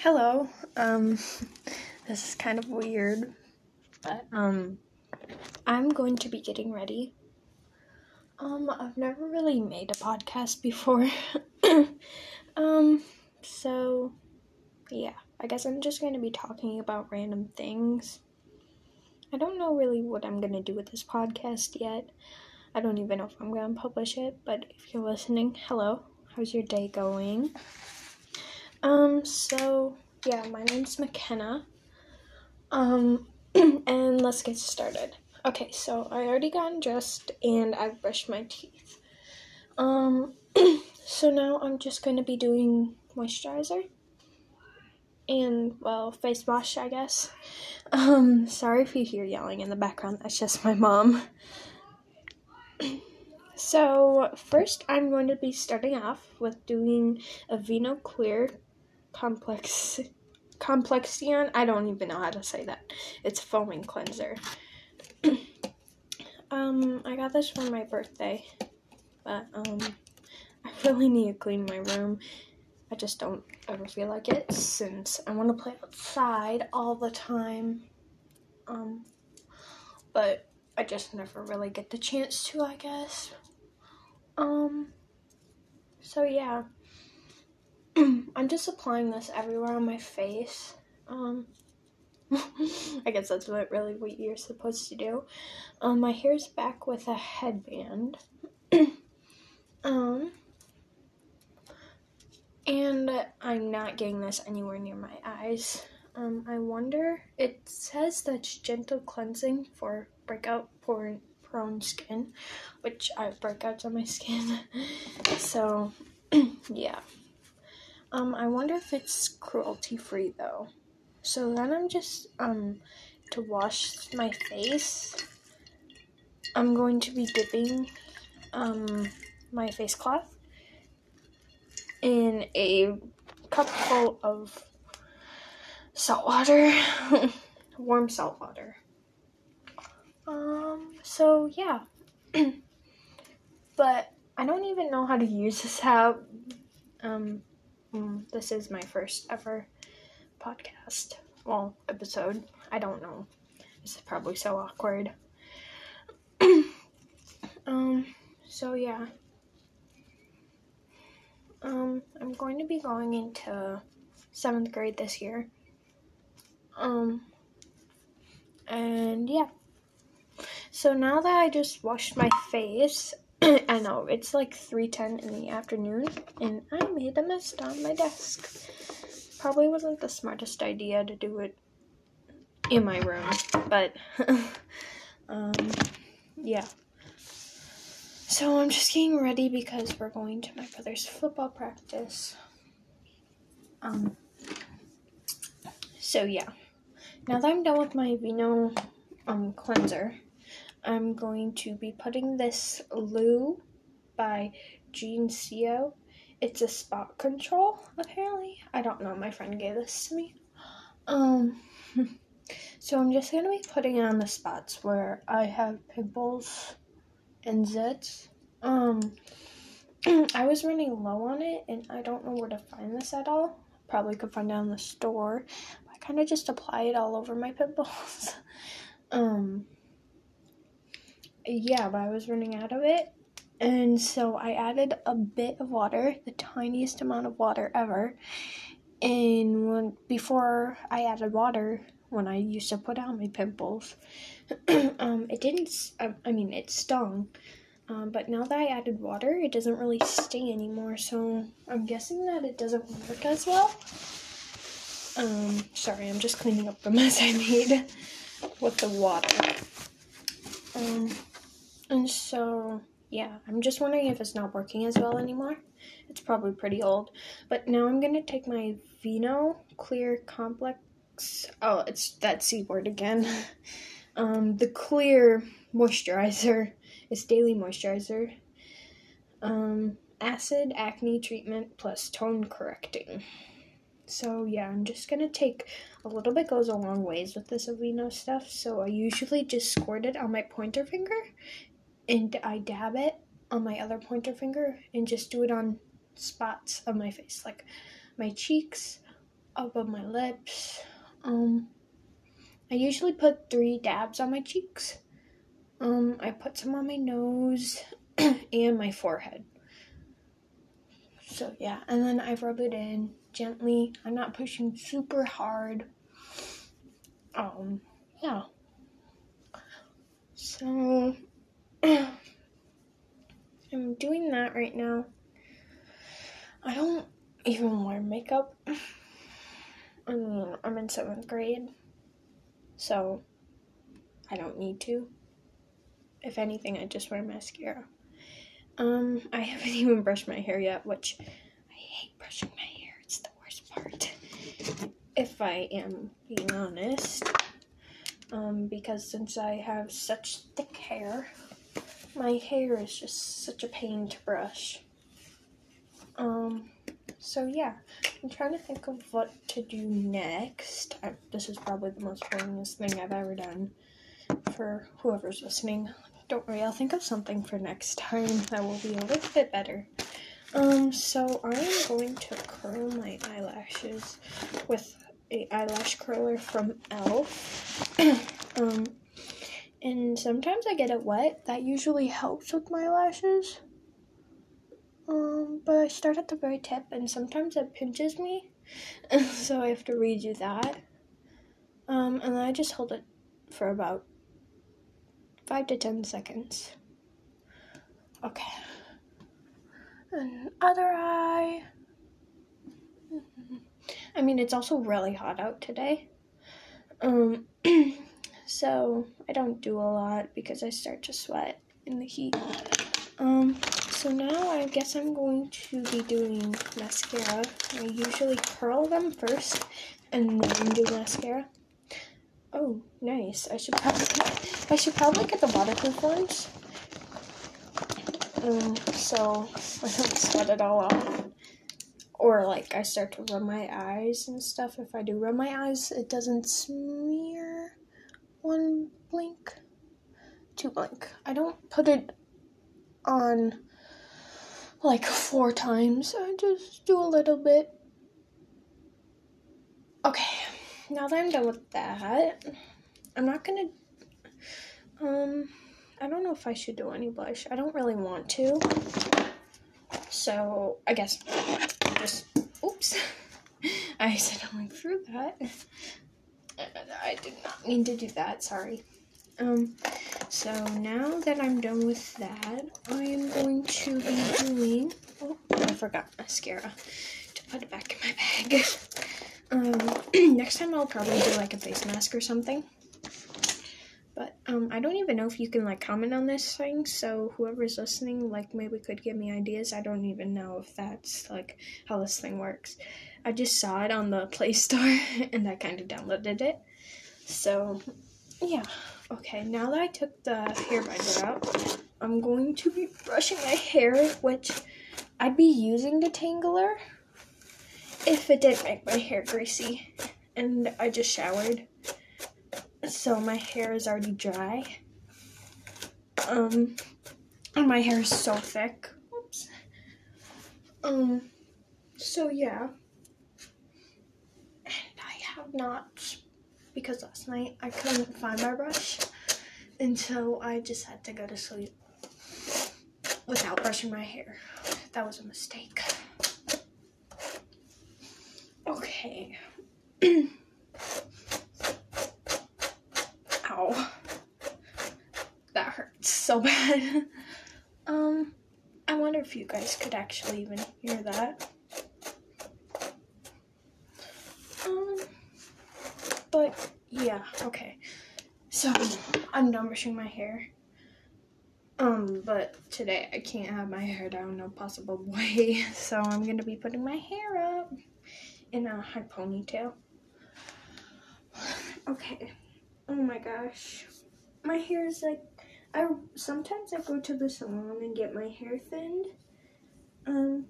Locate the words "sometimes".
380.18-380.64, 387.10-387.56, 576.16-576.74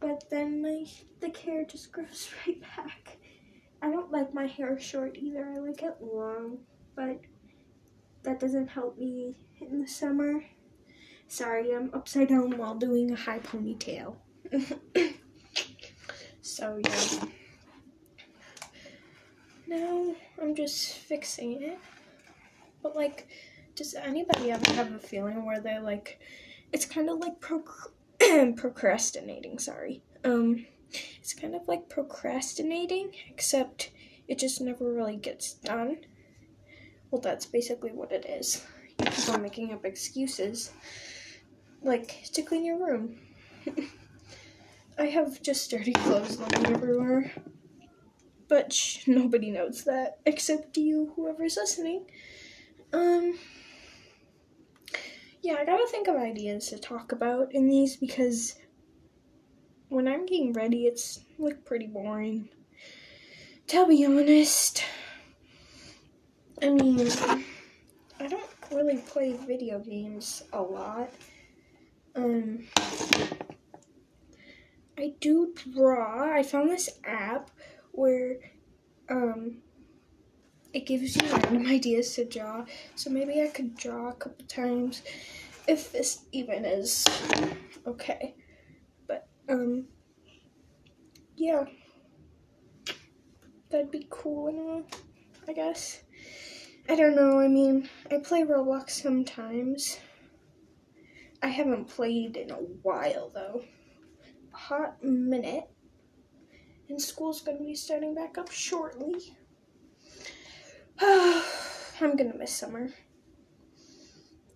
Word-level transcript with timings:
but 0.00 0.24
then 0.30 0.62
my 0.62 0.86
the 1.20 1.36
hair 1.38 1.64
just 1.66 1.92
grows 1.92 2.30
right 2.46 2.60
back. 2.60 3.18
I 3.82 3.90
don't 3.90 4.12
like 4.12 4.34
my 4.34 4.46
hair 4.46 4.78
short 4.78 5.16
either. 5.16 5.52
I 5.54 5.58
like 5.58 5.82
it 5.82 5.96
long, 6.00 6.58
but 6.94 7.20
that 8.22 8.40
doesn't 8.40 8.68
help 8.68 8.98
me 8.98 9.36
in 9.60 9.80
the 9.80 9.88
summer. 9.88 10.44
Sorry, 11.28 11.74
I'm 11.74 11.90
upside 11.94 12.28
down 12.28 12.58
while 12.58 12.74
doing 12.74 13.10
a 13.12 13.16
high 13.16 13.38
ponytail. 13.38 14.16
so 16.42 16.80
yeah. 16.84 17.24
now 19.66 20.14
I'm 20.40 20.54
just 20.54 20.98
fixing 20.98 21.62
it. 21.62 21.78
But 22.82 22.96
like, 22.96 23.28
does 23.76 23.94
anybody 23.94 24.50
ever 24.50 24.72
have 24.72 24.92
a 24.92 24.98
feeling 24.98 25.46
where 25.46 25.60
they're 25.60 25.80
like, 25.80 26.20
it's 26.72 26.84
kind 26.84 27.08
of 27.08 27.18
like 27.18 27.40
proc- 27.40 27.94
procrastinating? 28.56 29.58
Sorry. 29.58 30.02
Um, 30.24 30.66
it's 31.18 31.34
kind 31.34 31.54
of 31.54 31.66
like 31.68 31.88
procrastinating, 31.88 33.12
except 33.28 33.90
it 34.28 34.38
just 34.38 34.60
never 34.60 34.92
really 34.92 35.16
gets 35.16 35.54
done. 35.54 35.98
Well, 37.10 37.20
that's 37.20 37.46
basically 37.46 37.90
what 37.90 38.12
it 38.12 38.24
is. 38.26 38.64
You 38.98 39.06
keep 39.06 39.28
on 39.28 39.42
making 39.42 39.72
up 39.72 39.84
excuses, 39.84 40.70
like 41.82 42.22
to 42.32 42.42
clean 42.42 42.64
your 42.64 42.78
room. 42.78 43.18
I 44.98 45.06
have 45.06 45.42
just 45.42 45.70
dirty 45.70 45.92
clothes 45.92 46.38
lying 46.38 46.66
everywhere. 46.66 47.32
But 48.48 48.76
nobody 49.06 49.50
knows 49.50 49.84
that 49.84 50.18
except 50.26 50.76
you, 50.76 51.12
whoever's 51.16 51.56
listening. 51.56 52.04
Um, 52.92 53.38
yeah, 55.42 55.54
I 55.54 55.64
gotta 55.64 55.86
think 55.86 56.08
of 56.08 56.16
ideas 56.16 56.68
to 56.68 56.78
talk 56.78 57.12
about 57.12 57.54
in 57.54 57.68
these 57.68 57.96
because 57.96 58.56
when 59.90 60.06
I'm 60.08 60.24
getting 60.24 60.52
ready, 60.52 60.86
it's 60.86 61.20
like 61.38 61.64
pretty 61.64 61.86
boring. 61.86 62.48
To 63.66 63.86
be 63.86 64.06
honest, 64.06 64.84
I 66.62 66.70
mean, 66.70 67.00
I 68.18 68.26
don't 68.26 68.50
really 68.72 68.98
play 68.98 69.34
video 69.34 69.78
games 69.80 70.42
a 70.52 70.62
lot. 70.62 71.10
Um, 72.14 72.66
I 74.96 75.14
do 75.20 75.54
draw. 75.72 76.32
I 76.34 76.42
found 76.42 76.70
this 76.70 76.88
app 77.04 77.50
where 77.92 78.38
um 79.08 79.58
it 80.72 80.86
gives 80.86 81.16
you 81.16 81.22
random 81.32 81.66
ideas 81.66 82.14
to 82.14 82.24
draw. 82.24 82.64
So 82.94 83.10
maybe 83.10 83.42
I 83.42 83.48
could 83.48 83.76
draw 83.76 84.10
a 84.10 84.14
couple 84.14 84.46
times 84.46 85.02
if 85.66 85.90
this 85.92 86.24
even 86.32 86.64
is 86.64 87.06
okay. 87.86 88.34
Um 89.50 89.86
yeah. 91.36 91.64
That'd 93.70 93.90
be 93.90 94.06
cool 94.08 94.84
I 95.48 95.52
guess. 95.52 96.02
I 96.88 96.94
don't 96.94 97.16
know, 97.16 97.40
I 97.40 97.48
mean, 97.48 97.88
I 98.10 98.18
play 98.18 98.42
Roblox 98.42 98.90
sometimes. 98.90 99.98
I 101.42 101.48
haven't 101.48 101.88
played 101.88 102.36
in 102.36 102.50
a 102.50 102.56
while 102.56 103.30
though. 103.30 103.64
Hot 104.52 105.02
minute 105.02 105.68
and 106.88 107.00
school's 107.00 107.40
gonna 107.40 107.58
be 107.58 107.74
starting 107.74 108.14
back 108.14 108.36
up 108.36 108.50
shortly. 108.50 109.36
I'm 111.00 112.16
gonna 112.16 112.36
miss 112.36 112.52
summer. 112.52 112.88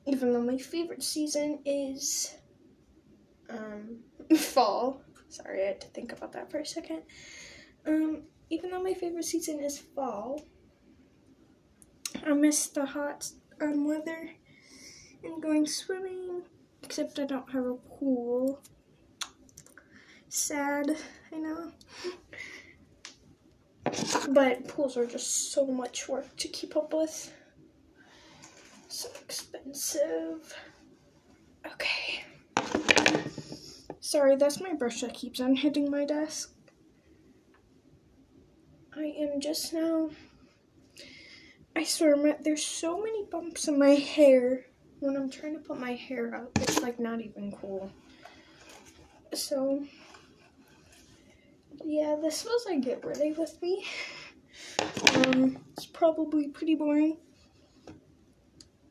Even 0.07 0.33
though 0.33 0.43
my 0.43 0.59
favorite 0.59 1.03
season 1.03 1.61
is 1.65 2.35
um, 3.49 4.01
fall. 4.37 5.02
Sorry, 5.28 5.62
I 5.62 5.66
had 5.66 5.81
to 5.81 5.88
think 5.88 6.12
about 6.12 6.33
that 6.33 6.50
for 6.50 6.59
a 6.59 6.66
second. 6.66 7.02
Um, 7.87 8.23
even 8.50 8.71
though 8.71 8.83
my 8.83 8.95
favorite 8.95 9.25
season 9.25 9.61
is 9.61 9.78
fall, 9.78 10.43
I 12.25 12.33
miss 12.33 12.69
the 12.69 12.87
hot 12.87 13.28
um, 13.61 13.87
weather 13.87 14.31
and 15.23 15.43
going 15.43 15.66
swimming. 15.66 16.43
Except 16.83 17.19
I 17.19 17.25
don't 17.25 17.50
have 17.50 17.64
a 17.64 17.75
pool. 17.75 18.61
Sad, 20.28 20.97
I 21.33 21.37
know. 21.37 21.73
But 24.31 24.69
pools 24.69 24.97
are 24.97 25.07
just 25.07 25.52
so 25.52 25.66
much 25.66 26.09
work 26.09 26.37
to 26.37 26.49
keep 26.49 26.76
up 26.76 26.93
with. 26.93 27.33
So 28.88 29.09
expensive. 29.23 30.54
Okay. 31.66 32.25
Sorry, 34.14 34.37
that's 34.37 34.61
my 34.61 34.73
brush 34.73 35.00
that 35.00 35.12
keeps 35.12 35.40
on 35.40 35.56
hitting 35.56 35.90
my 35.90 36.04
desk. 36.04 36.52
I 38.97 39.06
am 39.06 39.40
just 39.40 39.73
now. 39.73 40.11
I 41.75 41.83
swear, 41.83 42.14
my, 42.14 42.37
there's 42.40 42.64
so 42.64 43.02
many 43.02 43.25
bumps 43.25 43.66
in 43.66 43.76
my 43.76 43.97
hair 43.97 44.66
when 45.00 45.16
I'm 45.16 45.30
trying 45.30 45.54
to 45.54 45.59
put 45.59 45.80
my 45.80 45.94
hair 45.94 46.33
up. 46.33 46.56
It's 46.61 46.80
like 46.80 47.00
not 47.00 47.23
even 47.23 47.50
cool. 47.61 47.90
So, 49.33 49.85
yeah, 51.85 52.14
this 52.23 52.44
was 52.44 52.66
a 52.66 52.78
get 52.78 53.04
ready 53.04 53.33
with 53.33 53.61
me. 53.61 53.85
Um, 55.12 55.59
it's 55.76 55.87
probably 55.87 56.47
pretty 56.50 56.76
boring. 56.76 57.16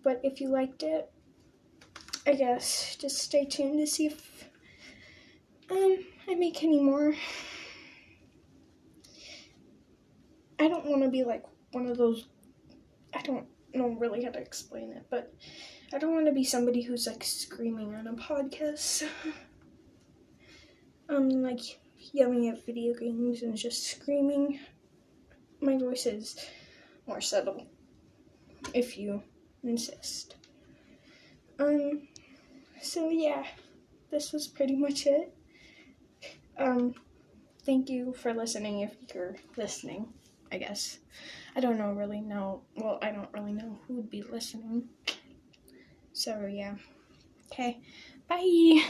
But 0.03 0.19
if 0.21 0.41
you 0.41 0.49
liked 0.49 0.83
it, 0.83 1.09
I 2.27 2.33
guess 2.33 2.97
just 2.97 3.19
stay 3.19 3.45
tuned 3.45 3.79
to 3.79 3.87
see 3.87 4.07
if 4.07 4.32
um 5.73 5.97
I 6.29 6.35
make 6.35 6.63
any 6.63 6.79
more. 6.79 7.15
I 10.59 10.67
don't 10.67 10.85
want 10.85 11.03
to 11.03 11.09
be 11.09 11.23
like 11.23 11.43
one 11.71 11.87
of 11.87 11.97
those 11.97 12.27
I 13.13 13.21
don't 13.21 13.45
know 13.73 13.89
really 13.89 14.23
how 14.23 14.31
to 14.31 14.39
explain 14.39 14.91
it, 14.91 15.05
but 15.09 15.33
I 15.93 15.97
don't 15.97 16.13
want 16.13 16.27
to 16.27 16.31
be 16.31 16.43
somebody 16.43 16.81
who's 16.81 17.07
like 17.07 17.23
screaming 17.23 17.93
on 17.95 18.07
a 18.07 18.13
podcast. 18.13 19.07
um 21.09 21.29
like 21.29 21.61
yelling 22.11 22.49
at 22.49 22.65
video 22.65 22.93
games 22.93 23.41
and 23.41 23.55
just 23.55 23.83
screaming. 23.83 24.59
My 25.61 25.77
voice 25.77 26.05
is 26.05 26.37
more 27.07 27.21
subtle, 27.21 27.65
if 28.73 28.97
you 28.97 29.23
insist. 29.63 30.35
Um, 31.59 32.07
so 32.81 33.09
yeah, 33.09 33.45
this 34.11 34.33
was 34.33 34.47
pretty 34.47 34.75
much 34.75 35.05
it. 35.05 35.33
Um, 36.57 36.93
thank 37.65 37.89
you 37.89 38.13
for 38.13 38.33
listening 38.33 38.81
if 38.81 38.95
you're 39.13 39.35
listening, 39.57 40.07
I 40.51 40.57
guess. 40.57 40.99
I 41.55 41.59
don't 41.59 41.77
know 41.77 41.91
really 41.91 42.21
know, 42.21 42.61
well, 42.75 42.99
I 43.01 43.11
don't 43.11 43.31
really 43.33 43.53
know 43.53 43.79
who 43.87 43.95
would 43.95 44.09
be 44.09 44.23
listening. 44.23 44.89
So 46.13 46.45
yeah. 46.45 46.75
Okay, 47.51 47.79
bye! 48.27 48.83